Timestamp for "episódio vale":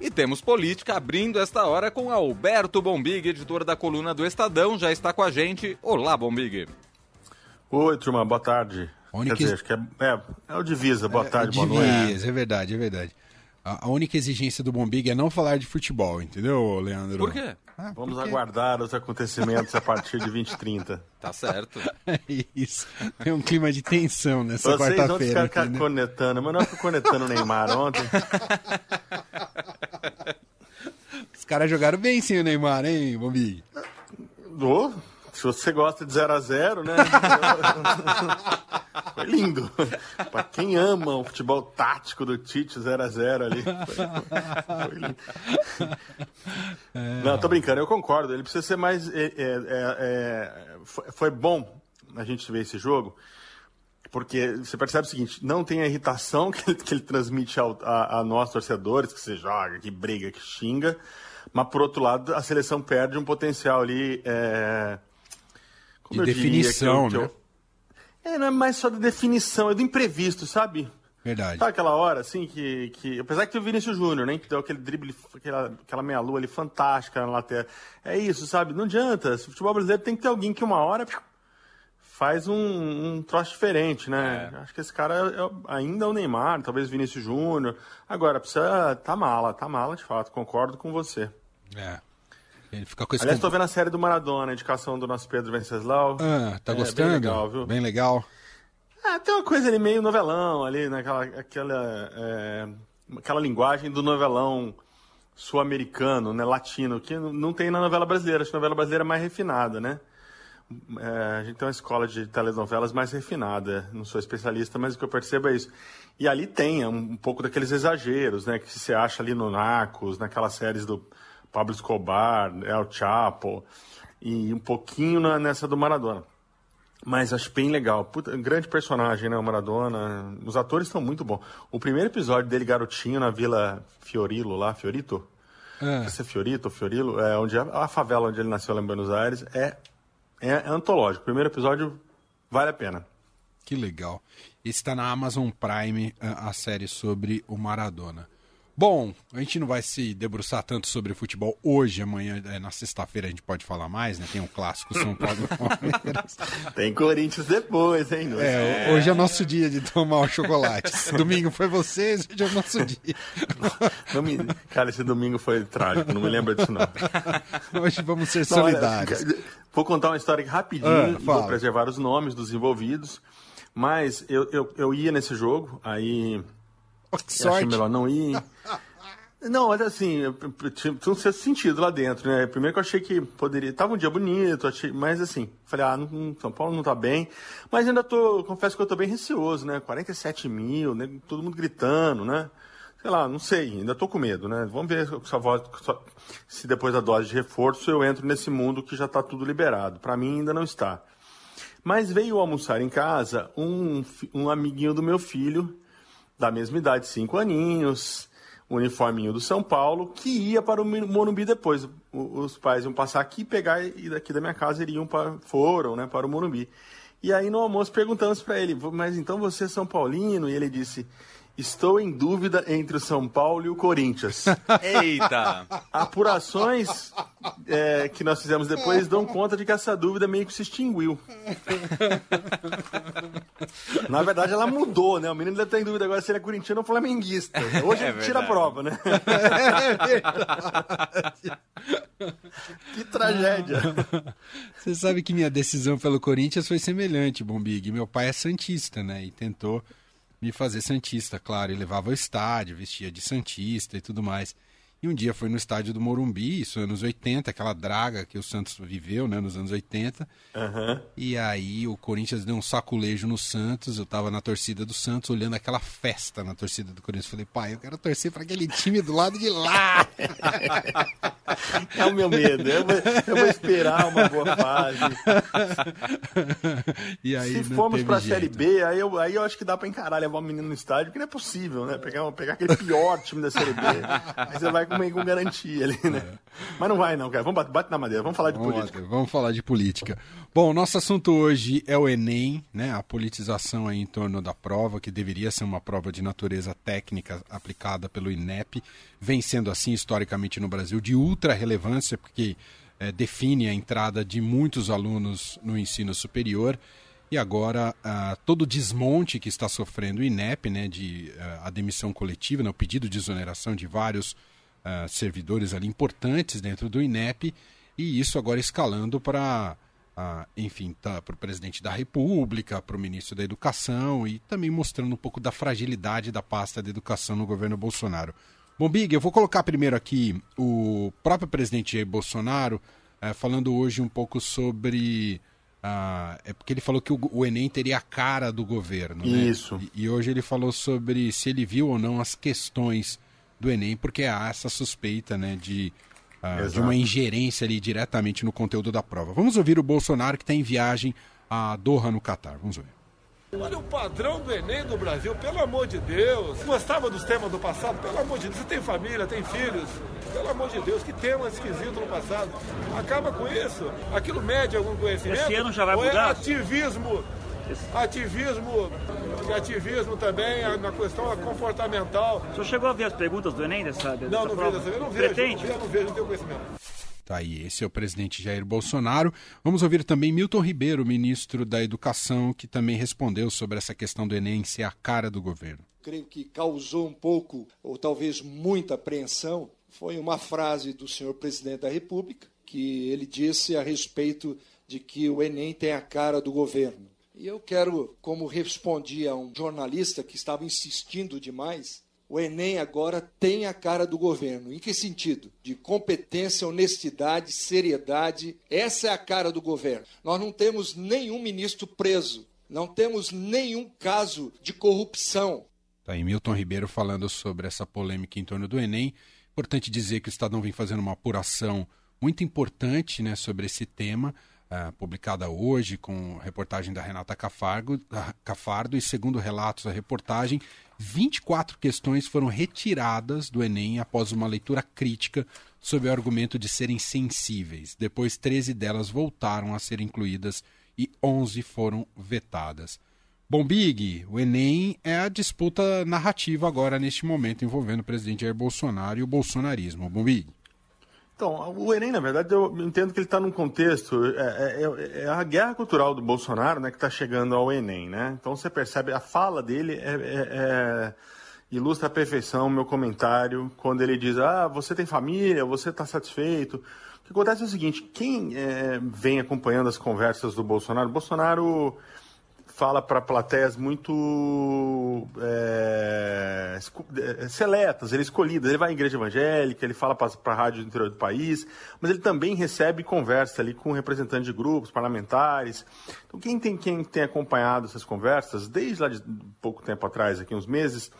141.48-142.70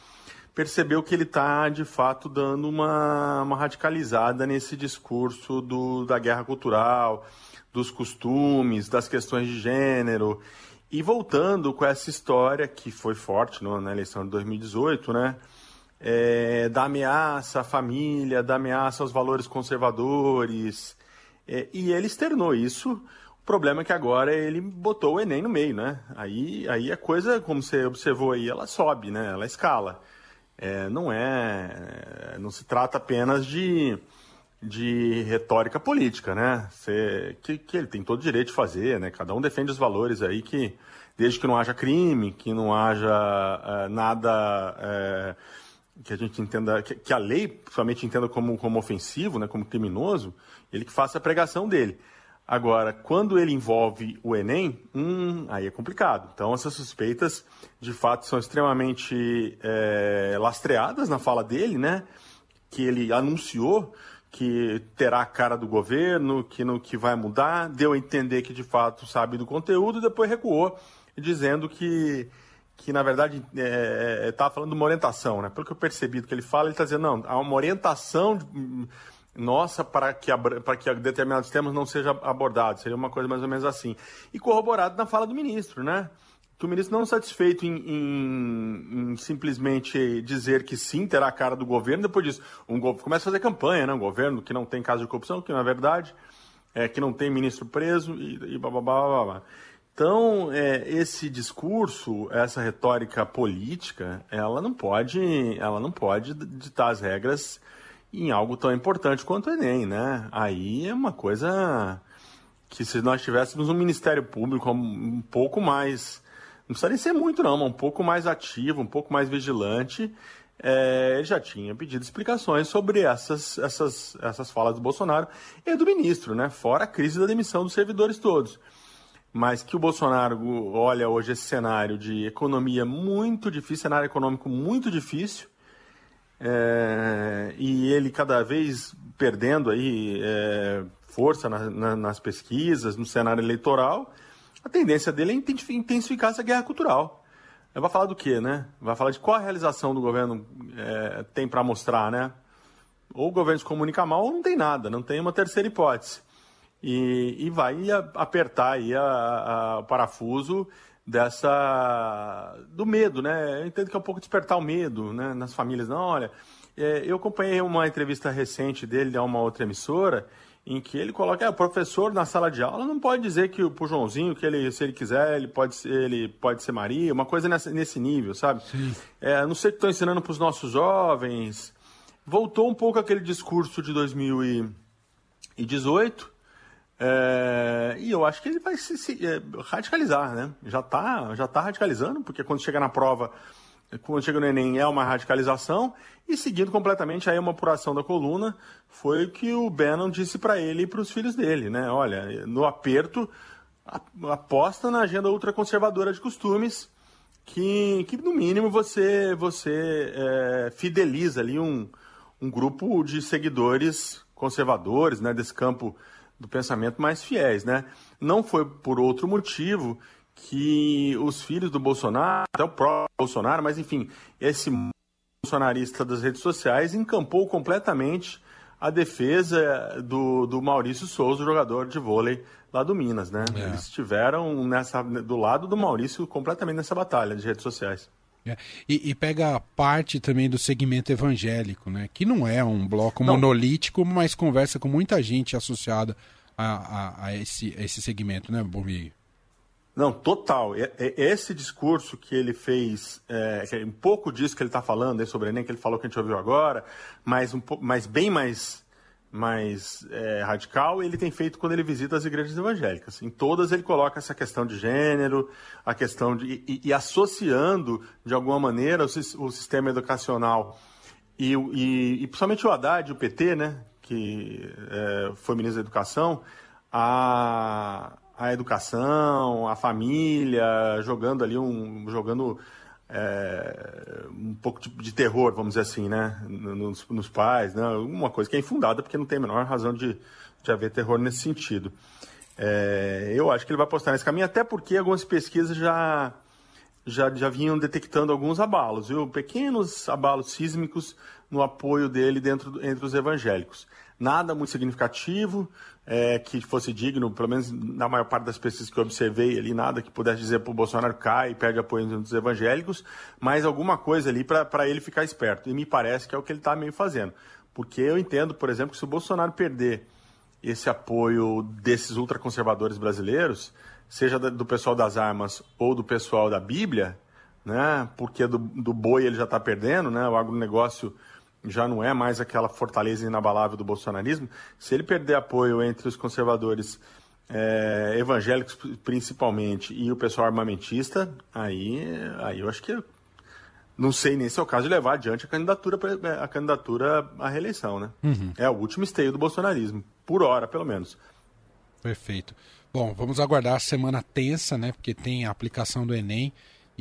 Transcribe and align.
percebeu 0.54 1.02
que 1.02 1.14
ele 1.14 1.24
está, 1.24 1.68
de 1.68 1.84
fato, 1.84 2.26
dando 2.26 2.70
uma, 2.70 3.42
uma 3.42 3.56
radicalizada 3.58 4.46
nesse 4.46 4.78
discurso 4.78 5.60
do, 5.60 6.06
da 6.06 6.18
guerra 6.18 6.42
cultural, 6.42 7.26
dos 7.70 7.90
costumes, 7.90 8.88
das 8.88 9.08
questões 9.08 9.46
de 9.46 9.60
gênero. 9.60 10.40
E 10.92 11.02
voltando 11.02 11.72
com 11.72 11.84
essa 11.84 12.10
história 12.10 12.66
que 12.66 12.90
foi 12.90 13.14
forte 13.14 13.62
no, 13.62 13.80
na 13.80 13.92
eleição 13.92 14.24
de 14.24 14.30
2018, 14.30 15.12
né? 15.12 15.36
É, 16.00 16.68
da 16.68 16.84
ameaça 16.84 17.60
à 17.60 17.64
família, 17.64 18.42
da 18.42 18.56
ameaça 18.56 19.04
aos 19.04 19.12
valores 19.12 19.46
conservadores. 19.46 20.96
É, 21.46 21.68
e 21.72 21.92
ele 21.92 22.08
externou 22.08 22.54
isso. 22.54 23.00
O 23.40 23.46
problema 23.46 23.82
é 23.82 23.84
que 23.84 23.92
agora 23.92 24.34
ele 24.34 24.60
botou 24.60 25.14
o 25.14 25.20
Enem 25.20 25.42
no 25.42 25.48
meio, 25.48 25.74
né? 25.76 26.00
Aí, 26.16 26.68
aí 26.68 26.90
a 26.90 26.96
coisa, 26.96 27.40
como 27.40 27.62
você 27.62 27.84
observou 27.84 28.32
aí, 28.32 28.48
ela 28.48 28.66
sobe, 28.66 29.12
né? 29.12 29.28
Ela 29.32 29.46
escala. 29.46 30.02
É, 30.58 30.88
não 30.88 31.12
é. 31.12 32.36
Não 32.40 32.50
se 32.50 32.64
trata 32.64 32.98
apenas 32.98 33.46
de 33.46 33.96
de 34.62 35.22
retórica 35.22 35.80
política, 35.80 36.34
né? 36.34 36.68
Você, 36.70 37.36
que, 37.42 37.56
que 37.56 37.76
ele 37.76 37.86
tem 37.86 38.02
todo 38.02 38.18
o 38.20 38.22
direito 38.22 38.48
de 38.48 38.52
fazer, 38.52 39.00
né? 39.00 39.10
Cada 39.10 39.34
um 39.34 39.40
defende 39.40 39.70
os 39.70 39.78
valores 39.78 40.20
aí 40.20 40.42
que, 40.42 40.76
desde 41.16 41.40
que 41.40 41.46
não 41.46 41.56
haja 41.56 41.72
crime, 41.72 42.32
que 42.32 42.52
não 42.52 42.74
haja 42.74 43.60
é, 43.64 43.88
nada 43.88 44.76
é, 44.78 45.36
que 46.04 46.12
a 46.12 46.16
gente 46.16 46.42
entenda, 46.42 46.82
que, 46.82 46.94
que, 46.94 47.12
a 47.12 47.18
lei 47.18 47.48
principalmente 47.48 48.04
entenda 48.04 48.28
como, 48.28 48.58
como 48.58 48.78
ofensivo, 48.78 49.38
né? 49.38 49.48
Como 49.48 49.64
criminoso, 49.64 50.34
ele 50.70 50.84
que 50.84 50.92
faça 50.92 51.16
a 51.16 51.20
pregação 51.20 51.66
dele. 51.66 51.98
Agora, 52.46 52.92
quando 52.92 53.38
ele 53.38 53.52
envolve 53.52 54.18
o 54.22 54.34
Enem, 54.34 54.78
hum, 54.94 55.46
aí 55.48 55.68
é 55.68 55.70
complicado. 55.70 56.32
Então, 56.34 56.52
essas 56.52 56.74
suspeitas, 56.74 57.44
de 57.80 57.92
fato, 57.92 58.26
são 58.26 58.38
extremamente 58.38 59.56
é, 59.62 60.36
lastreadas 60.38 61.08
na 61.08 61.18
fala 61.18 61.44
dele, 61.44 61.78
né? 61.78 62.02
Que 62.68 62.82
ele 62.82 63.12
anunciou 63.12 63.94
que 64.30 64.80
terá 64.96 65.22
a 65.22 65.26
cara 65.26 65.56
do 65.56 65.66
governo, 65.66 66.44
que 66.44 66.64
no 66.64 66.80
que 66.80 66.96
vai 66.96 67.16
mudar, 67.16 67.68
deu 67.68 67.92
a 67.92 67.98
entender 67.98 68.42
que 68.42 68.54
de 68.54 68.62
fato 68.62 69.06
sabe 69.06 69.36
do 69.36 69.44
conteúdo 69.44 70.00
depois 70.00 70.30
recuou, 70.30 70.78
dizendo 71.18 71.68
que, 71.68 72.28
que 72.76 72.92
na 72.92 73.02
verdade 73.02 73.38
estava 73.38 73.58
é, 73.58 74.28
é 74.28 74.32
tá 74.32 74.48
falando 74.48 74.70
de 74.70 74.76
uma 74.76 74.84
orientação, 74.84 75.42
né? 75.42 75.50
Pelo 75.50 75.66
que 75.66 75.72
eu 75.72 75.76
percebi 75.76 76.20
do 76.20 76.28
que 76.28 76.34
ele 76.34 76.42
fala, 76.42 76.64
ele 76.64 76.72
está 76.72 76.84
dizendo, 76.84 77.02
não, 77.02 77.24
há 77.26 77.38
uma 77.38 77.54
orientação 77.54 78.38
nossa 79.34 79.84
para 79.84 80.14
que, 80.14 80.30
para 80.64 80.76
que 80.76 80.94
determinados 80.94 81.50
temas 81.50 81.72
não 81.72 81.84
sejam 81.84 82.18
abordados, 82.22 82.82
seria 82.82 82.96
uma 82.96 83.10
coisa 83.10 83.28
mais 83.28 83.42
ou 83.42 83.48
menos 83.48 83.64
assim. 83.64 83.96
E 84.32 84.38
corroborado 84.38 84.96
na 84.96 85.06
fala 85.06 85.26
do 85.26 85.34
ministro, 85.34 85.82
né? 85.82 86.08
Que 86.60 86.66
o 86.66 86.68
ministro 86.68 86.96
não 86.98 87.06
satisfeito 87.06 87.64
em, 87.64 87.74
em, 87.74 89.12
em, 89.12 89.16
simplesmente 89.16 90.20
dizer 90.20 90.62
que 90.62 90.76
sim, 90.76 91.06
terá 91.06 91.26
a 91.28 91.32
cara 91.32 91.56
do 91.56 91.64
governo, 91.64 92.02
depois 92.02 92.22
disso, 92.22 92.42
um, 92.68 92.78
começa 92.78 93.22
a 93.24 93.32
fazer 93.32 93.40
campanha, 93.40 93.86
né? 93.86 93.94
Um 93.94 93.98
governo 93.98 94.42
que 94.42 94.52
não 94.52 94.66
tem 94.66 94.82
caso 94.82 95.02
de 95.02 95.08
corrupção, 95.08 95.40
que 95.40 95.50
não 95.50 95.58
é 95.58 95.64
verdade, 95.64 96.14
é, 96.74 96.86
que 96.86 97.00
não 97.00 97.14
tem 97.14 97.30
ministro 97.30 97.64
preso 97.64 98.14
e, 98.14 98.56
e 98.56 98.58
blá, 98.58 98.78
blá. 98.78 99.42
Então, 99.94 100.52
é, 100.52 100.86
esse 100.86 101.30
discurso, 101.30 102.28
essa 102.30 102.60
retórica 102.60 103.24
política, 103.24 104.22
ela 104.30 104.60
não 104.60 104.74
pode, 104.74 105.18
ela 105.58 105.80
não 105.80 105.90
pode 105.90 106.34
ditar 106.34 106.90
as 106.90 107.00
regras 107.00 107.58
em 108.12 108.30
algo 108.30 108.54
tão 108.54 108.70
importante 108.70 109.24
quanto 109.24 109.48
o 109.48 109.52
Enem, 109.54 109.86
né? 109.86 110.28
Aí 110.30 110.86
é 110.86 110.92
uma 110.92 111.10
coisa 111.10 112.02
que 112.68 112.84
se 112.84 113.00
nós 113.00 113.22
tivéssemos 113.22 113.70
um 113.70 113.74
Ministério 113.74 114.22
Público 114.22 114.70
um 114.70 115.22
pouco 115.22 115.58
mais 115.58 116.22
não 116.70 116.74
precisa 116.74 116.88
nem 116.88 116.98
ser 116.98 117.12
muito, 117.12 117.42
não, 117.42 117.66
um 117.66 117.72
pouco 117.72 118.04
mais 118.04 118.28
ativo, 118.28 118.80
um 118.80 118.86
pouco 118.86 119.12
mais 119.12 119.28
vigilante. 119.28 120.14
É, 120.62 121.14
ele 121.16 121.24
já 121.24 121.40
tinha 121.40 121.74
pedido 121.74 122.02
explicações 122.02 122.68
sobre 122.68 123.00
essas, 123.00 123.58
essas, 123.58 124.16
essas 124.22 124.52
falas 124.52 124.76
do 124.76 124.80
Bolsonaro 124.80 125.26
e 125.66 125.74
do 125.74 125.84
ministro, 125.84 126.32
né? 126.32 126.48
Fora 126.48 126.84
a 126.84 126.86
crise 126.86 127.18
da 127.18 127.26
demissão 127.26 127.64
dos 127.64 127.72
servidores 127.72 128.18
todos. 128.18 128.60
Mas 129.32 129.64
que 129.64 129.74
o 129.74 129.80
Bolsonaro 129.80 130.72
olha 130.72 131.08
hoje 131.08 131.32
esse 131.32 131.42
cenário 131.42 131.98
de 131.98 132.24
economia 132.24 132.84
muito 132.84 133.50
difícil, 133.50 133.82
cenário 133.82 134.06
econômico 134.06 134.48
muito 134.48 134.92
difícil, 134.92 135.48
é, 136.38 137.52
e 137.58 137.92
ele 137.92 138.10
cada 138.10 138.44
vez 138.44 138.94
perdendo 139.18 139.70
aí 139.70 140.20
é, 140.22 140.84
força 141.00 141.48
na, 141.48 141.68
na, 141.68 141.96
nas 141.96 142.20
pesquisas, 142.20 142.96
no 142.96 143.04
cenário 143.04 143.42
eleitoral, 143.42 144.14
a 144.64 144.68
tendência 144.68 145.10
dele 145.10 145.32
é 145.32 145.74
intensificar 145.74 146.30
essa 146.30 146.42
guerra 146.42 146.62
cultural. 146.62 147.24
Vai 147.72 147.88
falar 147.88 148.06
do 148.06 148.16
quê, 148.16 148.40
né? 148.40 148.66
Vai 148.80 148.96
falar 148.96 149.12
de 149.12 149.20
qual 149.20 149.36
a 149.36 149.40
realização 149.40 149.94
do 149.94 150.00
governo 150.00 150.44
é, 150.76 151.24
tem 151.34 151.46
para 151.46 151.62
mostrar, 151.62 152.10
né? 152.10 152.32
Ou 153.14 153.28
o 153.28 153.32
governo 153.32 153.58
se 153.60 153.64
comunica 153.64 154.04
mal 154.04 154.24
ou 154.24 154.32
não 154.32 154.42
tem 154.42 154.56
nada, 154.56 154.90
não 154.90 155.02
tem 155.02 155.20
uma 155.20 155.32
terceira 155.32 155.68
hipótese. 155.68 156.20
E, 156.82 157.36
e 157.38 157.50
vai 157.50 157.76
apertar 158.14 158.72
aí 158.72 158.94
a, 158.94 159.02
a, 159.02 159.78
o 159.78 159.84
parafuso 159.84 160.66
dessa 161.06 162.56
do 162.70 162.84
medo, 162.84 163.22
né? 163.22 163.62
Eu 163.62 163.66
entendo 163.66 163.88
que 163.88 163.96
é 163.96 163.98
um 163.98 164.02
pouco 164.02 164.20
despertar 164.20 164.58
o 164.58 164.62
medo, 164.62 165.12
né? 165.12 165.32
Nas 165.34 165.54
famílias, 165.54 165.88
não, 165.88 166.00
olha, 166.00 166.30
é, 166.76 167.02
eu 167.04 167.16
acompanhei 167.16 167.60
uma 167.60 167.86
entrevista 167.86 168.30
recente 168.30 168.86
dele 168.86 169.16
a 169.16 169.22
uma 169.22 169.40
outra 169.40 169.64
emissora 169.64 170.26
em 170.70 170.80
que 170.80 170.96
ele 170.96 171.12
coloca, 171.12 171.44
é, 171.44 171.48
o 171.48 171.52
professor 171.52 172.12
na 172.12 172.24
sala 172.24 172.48
de 172.48 172.62
aula 172.62 172.86
não 172.86 173.00
pode 173.00 173.24
dizer 173.24 173.50
que 173.50 173.60
o 173.60 173.74
Joãozinho, 173.88 174.36
que 174.36 174.46
ele, 174.46 174.70
se 174.70 174.84
ele 174.84 174.92
quiser, 174.92 175.36
ele 175.36 175.48
pode 175.48 175.74
ser, 175.74 175.90
ele 175.90 176.28
pode 176.28 176.62
ser 176.62 176.70
Maria, 176.70 177.12
uma 177.12 177.26
coisa 177.26 177.48
nessa, 177.48 177.72
nesse 177.72 177.98
nível, 177.98 178.36
sabe? 178.36 178.62
É, 179.20 179.44
não 179.44 179.56
sei 179.56 179.70
o 179.70 179.72
que 179.72 179.78
estão 179.78 179.90
ensinando 179.90 180.22
para 180.22 180.30
os 180.30 180.38
nossos 180.38 180.70
jovens. 180.70 181.74
Voltou 182.24 182.70
um 182.70 182.74
pouco 182.74 183.00
aquele 183.00 183.18
discurso 183.18 183.82
de 183.82 183.92
2018, 183.92 186.32
é, 187.00 187.96
e 187.98 188.12
eu 188.12 188.24
acho 188.24 188.40
que 188.40 188.48
ele 188.48 188.60
vai 188.60 188.76
se, 188.76 188.96
se 188.96 189.26
é, 189.26 189.42
radicalizar, 189.64 190.36
né? 190.36 190.52
Já 190.66 190.78
está 190.78 191.34
já 191.34 191.48
tá 191.48 191.62
radicalizando, 191.62 192.20
porque 192.20 192.44
quando 192.44 192.62
chega 192.62 192.78
na 192.78 192.88
prova 192.88 193.32
quando 193.98 194.22
chega 194.22 194.38
no 194.38 194.46
Enem 194.46 194.78
é 194.78 194.86
uma 194.86 195.04
radicalização, 195.04 195.92
e 196.28 196.36
seguindo 196.36 196.70
completamente 196.70 197.28
aí 197.28 197.38
uma 197.38 197.50
apuração 197.50 197.94
da 197.94 198.04
coluna, 198.04 198.56
foi 198.88 199.24
o 199.24 199.30
que 199.30 199.52
o 199.52 199.68
Bannon 199.68 200.08
disse 200.08 200.38
para 200.38 200.60
ele 200.60 200.82
e 200.82 200.86
para 200.86 201.00
os 201.00 201.10
filhos 201.10 201.34
dele, 201.34 201.68
né? 201.68 201.90
Olha, 201.90 202.46
no 202.46 202.64
aperto, 202.64 203.28
aposta 204.28 204.90
na 204.90 205.00
agenda 205.00 205.30
ultraconservadora 205.30 206.12
de 206.12 206.20
costumes, 206.20 206.88
que, 207.44 208.04
que 208.04 208.16
no 208.16 208.32
mínimo 208.32 208.70
você, 208.70 209.34
você 209.34 210.12
é, 210.14 210.70
fideliza 210.70 211.40
ali 211.40 211.58
um, 211.58 211.88
um 212.40 212.48
grupo 212.48 213.02
de 213.02 213.20
seguidores 213.20 214.24
conservadores, 214.34 215.20
né, 215.20 215.34
desse 215.34 215.52
campo 215.52 215.96
do 216.38 216.48
pensamento 216.48 217.02
mais 217.02 217.22
fiéis, 217.22 217.64
né? 217.64 217.84
Não 218.18 218.42
foi 218.42 218.64
por 218.64 218.98
outro 218.98 219.28
motivo 219.28 219.98
que 220.34 221.16
os 221.18 221.42
filhos 221.42 221.70
do 221.70 221.78
Bolsonaro, 221.78 222.44
até 222.54 222.64
o 222.64 222.68
próprio 222.68 223.14
Bolsonaro, 223.18 223.62
mas 223.62 223.78
enfim, 223.78 224.08
esse 224.40 224.70
bolsonarista 225.42 226.04
das 226.04 226.22
redes 226.22 226.40
sociais 226.40 226.94
encampou 226.94 227.46
completamente 227.48 228.40
a 228.80 228.90
defesa 228.90 230.02
do, 230.02 230.46
do 230.46 230.62
Maurício 230.62 231.06
Souza, 231.06 231.44
jogador 231.44 231.86
de 231.86 231.98
vôlei 231.98 232.42
lá 232.72 232.82
do 232.82 232.94
Minas, 232.94 233.30
né? 233.30 233.44
É. 233.54 233.60
Eles 233.60 233.82
estiveram 233.82 234.66
nessa, 234.66 235.02
do 235.02 235.36
lado 235.36 235.66
do 235.66 235.76
Maurício 235.76 236.26
completamente 236.26 236.76
nessa 236.76 236.94
batalha 236.94 237.36
de 237.36 237.44
redes 237.46 237.62
sociais. 237.62 238.08
É. 238.46 238.56
E, 238.88 239.10
e, 239.10 239.14
pega 239.14 239.60
parte 239.76 240.18
também 240.18 240.48
do 240.48 240.56
segmento 240.56 241.12
evangélico, 241.12 241.90
né? 241.90 242.08
Que 242.12 242.24
não 242.24 242.48
é 242.48 242.64
um 242.64 242.88
bloco 242.88 243.22
não. 243.22 243.34
monolítico, 243.34 244.02
mas 244.02 244.34
conversa 244.34 244.78
com 244.78 244.88
muita 244.88 245.22
gente 245.22 245.56
associada 245.56 246.16
a, 246.56 246.64
a, 246.64 247.26
a 247.26 247.36
esse, 247.36 247.74
a 247.78 247.82
esse 247.82 248.00
segmento, 248.00 248.50
né, 248.50 248.62
Bombi? 248.62 249.12
Não, 249.94 250.12
total. 250.12 250.72
Esse 250.98 251.52
discurso 251.52 252.16
que 252.16 252.34
ele 252.34 252.52
fez, 252.52 253.22
é, 253.28 253.64
é 253.72 253.84
um 253.84 253.90
pouco 253.90 254.32
disso 254.32 254.56
que 254.56 254.62
ele 254.62 254.68
está 254.68 254.80
falando 254.80 255.24
sobre 255.26 255.48
o 255.48 255.50
Enem, 255.50 255.64
que 255.64 255.70
ele 255.70 255.78
falou 255.78 255.98
que 255.98 256.06
a 256.06 256.08
gente 256.08 256.18
ouviu 256.18 256.38
agora, 256.38 256.84
mas, 257.24 257.52
um, 257.52 257.60
mas 257.80 258.06
bem 258.06 258.30
mais, 258.30 258.84
mais 259.30 260.06
é, 260.10 260.42
radical, 260.42 261.02
ele 261.02 261.18
tem 261.18 261.30
feito 261.30 261.58
quando 261.58 261.72
ele 261.72 261.82
visita 261.82 262.16
as 262.16 262.24
igrejas 262.24 262.56
evangélicas. 262.56 263.20
Em 263.20 263.28
todas 263.28 263.72
ele 263.72 263.82
coloca 263.82 264.18
essa 264.18 264.34
questão 264.34 264.64
de 264.64 264.78
gênero, 264.78 265.50
a 265.84 265.94
questão 265.94 266.36
de. 266.36 266.64
e, 266.66 266.80
e 266.84 266.92
associando, 266.92 268.02
de 268.24 268.32
alguma 268.32 268.60
maneira, 268.60 269.04
o, 269.04 269.06
o 269.06 269.50
sistema 269.50 269.90
educacional 269.90 270.78
e, 271.40 271.54
e, 271.54 272.22
e, 272.22 272.26
principalmente 272.26 272.66
o 272.66 272.70
Haddad, 272.70 273.10
o 273.10 273.16
PT, 273.16 273.56
né, 273.56 273.82
que 274.02 274.70
é, 274.90 275.32
foi 275.36 275.56
ministro 275.56 275.82
da 275.82 275.86
Educação, 275.86 276.42
a 276.92 278.18
a 278.40 278.54
educação, 278.54 279.68
a 279.68 279.76
família, 279.76 280.64
jogando 281.02 281.44
ali 281.44 281.58
um. 281.58 282.08
jogando 282.08 282.58
é, 283.06 284.24
um 284.30 284.54
pouco 284.54 284.80
de, 284.80 285.12
terror, 285.12 285.52
vamos 285.52 285.74
dizer 285.74 285.82
assim, 285.82 286.08
né? 286.08 286.40
Nos, 286.48 287.06
nos, 287.10 287.28
pais, 287.28 287.74
né? 287.74 287.86
Uma 287.88 288.30
coisa 288.30 288.48
que 288.48 288.56
é 288.56 288.58
infundada 288.58 289.02
porque 289.02 289.18
não 289.18 289.26
tem 289.26 289.36
a 289.36 289.42
menor 289.42 289.66
razão 289.66 289.92
de, 289.92 290.16
de 290.62 290.72
haver 290.72 290.90
terror 290.90 291.18
nesse 291.18 291.36
sentido. 291.36 291.92
É, 292.56 293.34
eu 293.36 293.50
acho 293.50 293.66
que 293.66 293.72
ele 293.72 293.76
vai 293.76 293.84
apostar 293.84 294.12
nesse 294.12 294.24
caminho, 294.24 294.46
até 294.46 294.64
porque 294.64 294.96
algumas 294.96 295.22
pesquisas 295.22 295.76
já, 295.76 296.32
já, 297.04 297.28
já 297.34 297.50
vinham 297.50 297.78
detectando 297.78 298.32
alguns 298.32 298.58
abalos, 298.58 299.08
viu? 299.08 299.28
Pequenos 299.28 300.08
abalos 300.08 300.52
sísmicos 300.52 301.14
no 301.50 301.60
apoio 301.60 302.08
dele 302.08 302.40
dentro 302.40 302.82
entre 302.82 303.04
os 303.04 303.12
evangélicos. 303.12 303.86
Nada 304.18 304.54
muito 304.54 304.70
significativo, 304.70 305.68
é, 306.06 306.38
que 306.38 306.60
fosse 306.60 306.92
digno, 306.92 307.30
pelo 307.30 307.48
menos 307.48 307.70
na 307.70 308.08
maior 308.08 308.24
parte 308.24 308.44
das 308.44 308.58
pesquisas 308.58 308.90
que 308.90 308.98
eu 308.98 309.04
observei 309.04 309.58
ali, 309.58 309.72
nada 309.72 310.02
que 310.02 310.10
pudesse 310.10 310.40
dizer 310.40 310.60
para 310.60 310.70
o 310.70 310.74
Bolsonaro 310.74 311.14
cai 311.14 311.50
e 311.50 311.54
perde 311.54 311.78
apoio 311.78 312.06
dos 312.18 312.32
evangélicos, 312.32 313.04
mas 313.38 313.64
alguma 313.64 313.96
coisa 313.96 314.30
ali 314.30 314.42
para 314.42 314.88
ele 314.88 315.00
ficar 315.00 315.22
esperto. 315.24 315.68
E 315.68 315.74
me 315.74 315.86
parece 315.86 316.26
que 316.26 316.34
é 316.34 316.38
o 316.38 316.42
que 316.42 316.52
ele 316.52 316.58
está 316.58 316.74
meio 316.74 316.92
fazendo. 316.92 317.32
Porque 317.72 318.00
eu 318.00 318.18
entendo, 318.18 318.54
por 318.54 318.68
exemplo, 318.68 318.92
que 318.92 318.98
se 318.98 319.04
o 319.04 319.06
Bolsonaro 319.06 319.52
perder 319.52 320.06
esse 320.62 320.90
apoio 320.90 321.62
desses 321.62 322.16
ultraconservadores 322.16 322.98
brasileiros, 322.98 323.72
seja 324.08 324.38
do 324.38 324.66
pessoal 324.66 324.96
das 324.96 325.16
armas 325.16 325.62
ou 325.78 325.94
do 325.94 326.02
pessoal 326.02 326.50
da 326.50 326.58
Bíblia, 326.58 327.16
né, 327.64 328.08
porque 328.16 328.46
do, 328.46 328.58
do 328.58 328.92
boi 328.92 329.24
ele 329.24 329.36
já 329.36 329.44
está 329.44 329.60
perdendo, 329.60 330.10
né, 330.10 330.28
o 330.28 330.36
agronegócio 330.36 331.14
já 331.64 331.86
não 331.86 332.02
é 332.02 332.12
mais 332.14 332.40
aquela 332.40 332.68
fortaleza 332.68 333.26
inabalável 333.26 333.76
do 333.76 333.84
bolsonarismo, 333.84 334.48
se 334.78 334.94
ele 334.94 335.02
perder 335.02 335.34
apoio 335.34 335.82
entre 335.82 336.08
os 336.08 336.16
conservadores 336.16 336.98
é, 337.48 338.14
evangélicos 338.16 338.78
principalmente 339.04 339.92
e 339.92 340.10
o 340.10 340.16
pessoal 340.16 340.46
armamentista, 340.46 341.32
aí, 341.52 342.00
aí 342.38 342.60
eu 342.60 342.68
acho 342.68 342.82
que 342.82 342.96
não 343.98 344.12
sei 344.12 344.36
nem 344.36 344.48
se 344.48 344.58
é 344.58 344.62
o 344.62 344.66
caso 344.66 344.84
de 344.84 344.94
levar 344.94 345.14
adiante 345.14 345.44
a 345.44 345.48
candidatura, 345.48 345.98
a 346.42 346.48
candidatura 346.48 347.30
à 347.38 347.48
reeleição, 347.50 348.00
né? 348.00 348.10
Uhum. 348.22 348.52
É 348.56 348.68
o 348.68 348.72
último 348.72 349.04
esteio 349.04 349.30
do 349.30 349.36
bolsonarismo, 349.36 350.02
por 350.24 350.42
hora, 350.42 350.66
pelo 350.66 350.86
menos. 350.86 351.18
Perfeito. 352.02 352.54
Bom, 352.90 353.12
vamos 353.12 353.38
aguardar 353.38 353.74
a 353.74 353.78
semana 353.78 354.22
tensa, 354.22 354.78
né? 354.78 354.92
Porque 354.92 355.12
tem 355.12 355.44
a 355.44 355.50
aplicação 355.50 356.06
do 356.06 356.14
Enem 356.14 356.50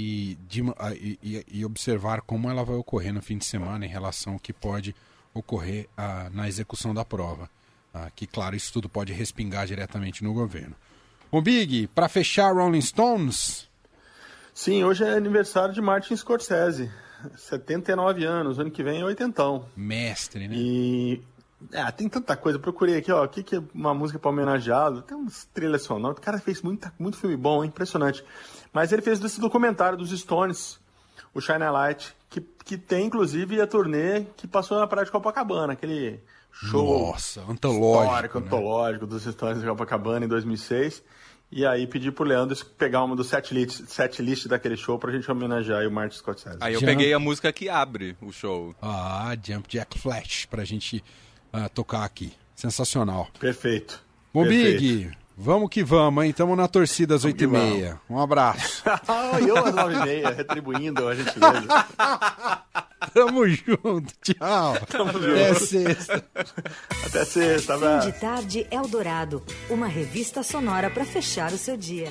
e, 0.01 0.37
de, 0.47 0.63
e, 1.21 1.45
e, 1.51 1.65
observar 1.65 2.21
como 2.21 2.49
ela 2.49 2.63
vai 2.63 2.77
ocorrer 2.77 3.13
no 3.13 3.21
fim 3.21 3.37
de 3.37 3.43
semana 3.43 3.85
em 3.85 3.89
relação 3.89 4.31
ao 4.31 4.39
que 4.39 4.53
pode 4.53 4.95
ocorrer 5.33 5.89
ah, 5.97 6.29
na 6.31 6.47
execução 6.47 6.93
da 6.93 7.03
prova. 7.03 7.49
Ah, 7.93 8.09
que, 8.15 8.25
claro, 8.25 8.55
isso 8.55 8.71
tudo 8.71 8.87
pode 8.87 9.11
respingar 9.11 9.67
diretamente 9.67 10.23
no 10.23 10.33
governo. 10.33 10.73
O 11.29 11.41
Big, 11.41 11.87
para 11.87 12.07
fechar 12.07 12.53
Rolling 12.53 12.79
Stones. 12.79 13.69
Sim, 14.53 14.85
hoje 14.85 15.03
é 15.03 15.11
aniversário 15.11 15.73
de 15.73 15.81
Martin 15.81 16.15
Scorsese. 16.15 16.89
79 17.35 18.23
anos, 18.23 18.57
ano 18.57 18.71
que 18.71 18.81
vem 18.81 19.01
é 19.01 19.03
oitentão. 19.05 19.65
Mestre, 19.75 20.47
né? 20.47 20.55
E 20.55 21.21
ah, 21.73 21.91
tem 21.91 22.07
tanta 22.07 22.37
coisa. 22.37 22.57
Procurei 22.57 22.95
aqui, 22.95 23.11
ó, 23.11 23.25
o 23.25 23.27
que, 23.27 23.43
que 23.43 23.57
é 23.57 23.63
uma 23.73 23.93
música 23.93 24.17
para 24.17 24.31
homenageá-lo. 24.31 25.01
Tem 25.01 25.17
uns 25.17 25.43
trilhas 25.53 25.81
sonoras. 25.81 26.17
O 26.17 26.21
cara 26.21 26.39
fez 26.39 26.61
muita, 26.61 26.93
muito 26.97 27.17
filme 27.17 27.35
bom, 27.35 27.65
impressionante. 27.65 28.23
Mas 28.73 28.91
ele 28.91 29.01
fez 29.01 29.23
esse 29.23 29.39
documentário 29.39 29.97
dos 29.97 30.11
Stones, 30.11 30.79
o 31.33 31.41
Shine 31.41 31.63
a 31.63 31.71
Light, 31.71 32.13
que, 32.29 32.41
que 32.41 32.77
tem 32.77 33.05
inclusive 33.07 33.59
a 33.59 33.67
turnê 33.67 34.25
que 34.37 34.47
passou 34.47 34.79
na 34.79 34.87
praia 34.87 35.05
de 35.05 35.11
Copacabana, 35.11 35.73
aquele 35.73 36.19
show 36.51 37.07
Nossa, 37.07 37.41
antológico. 37.41 38.03
histórico, 38.05 38.39
né? 38.39 38.45
antológico 38.45 39.07
dos 39.07 39.23
Stones 39.23 39.61
de 39.61 39.67
Copacabana 39.67 40.25
em 40.25 40.27
2006. 40.29 41.03
E 41.51 41.65
aí 41.65 41.87
pedi 41.87 42.11
pro 42.11 42.23
Leandro 42.23 42.55
pegar 42.77 43.03
uma 43.03 43.15
do 43.15 43.23
set 43.23 43.51
list, 43.55 43.83
set 43.87 44.21
list 44.21 44.47
daquele 44.47 44.77
show 44.77 44.99
pra 44.99 45.11
gente 45.11 45.29
homenagear 45.31 45.79
aí 45.79 45.87
o 45.87 45.91
Martin 45.91 46.17
Scorsese. 46.17 46.57
Aí 46.61 46.75
eu 46.75 46.79
Já- 46.79 46.85
peguei 46.85 47.11
a 47.11 47.17
música 47.17 47.51
que 47.51 47.67
abre 47.67 48.15
o 48.21 48.31
show. 48.31 48.75
Ah, 48.79 49.35
Jump 49.43 49.67
Jack 49.67 49.97
Flash, 49.97 50.45
pra 50.45 50.63
gente 50.63 51.03
ah, 51.51 51.67
tocar 51.67 52.03
aqui. 52.03 52.31
Sensacional. 52.55 53.27
Perfeito. 53.39 53.99
Bom, 54.31 54.43
Perfeito. 54.43 54.79
Big, 54.79 55.11
vamos 55.39 55.69
que 55.69 55.83
vamos, 55.83 56.23
hein? 56.25 56.33
Tamo 56.33 56.55
na 56.55 56.67
torcida 56.67 57.15
às 57.15 57.23
que 57.23 57.33
8h30. 57.33 57.97
Um 58.09 58.19
abraço. 58.19 58.83
Ah, 59.07 59.39
eu 59.39 59.57
às 59.57 59.73
nove 59.73 59.93
e 59.95 59.99
meia, 60.03 60.29
retribuindo 60.31 61.07
a 61.07 61.15
gentileza. 61.15 61.67
Tamo 63.13 63.47
junto. 63.47 64.13
Tchau. 64.21 64.73
Até 64.75 65.53
sexta. 65.55 66.25
Até 67.05 67.25
sexta, 67.25 67.77
Fim 67.77 67.85
abraço. 67.85 68.11
de 68.11 68.19
tarde 68.19 68.67
Eldorado, 68.69 69.41
uma 69.69 69.87
revista 69.87 70.43
sonora 70.43 70.89
para 70.89 71.05
fechar 71.05 71.51
o 71.53 71.57
seu 71.57 71.75
dia. 71.77 72.09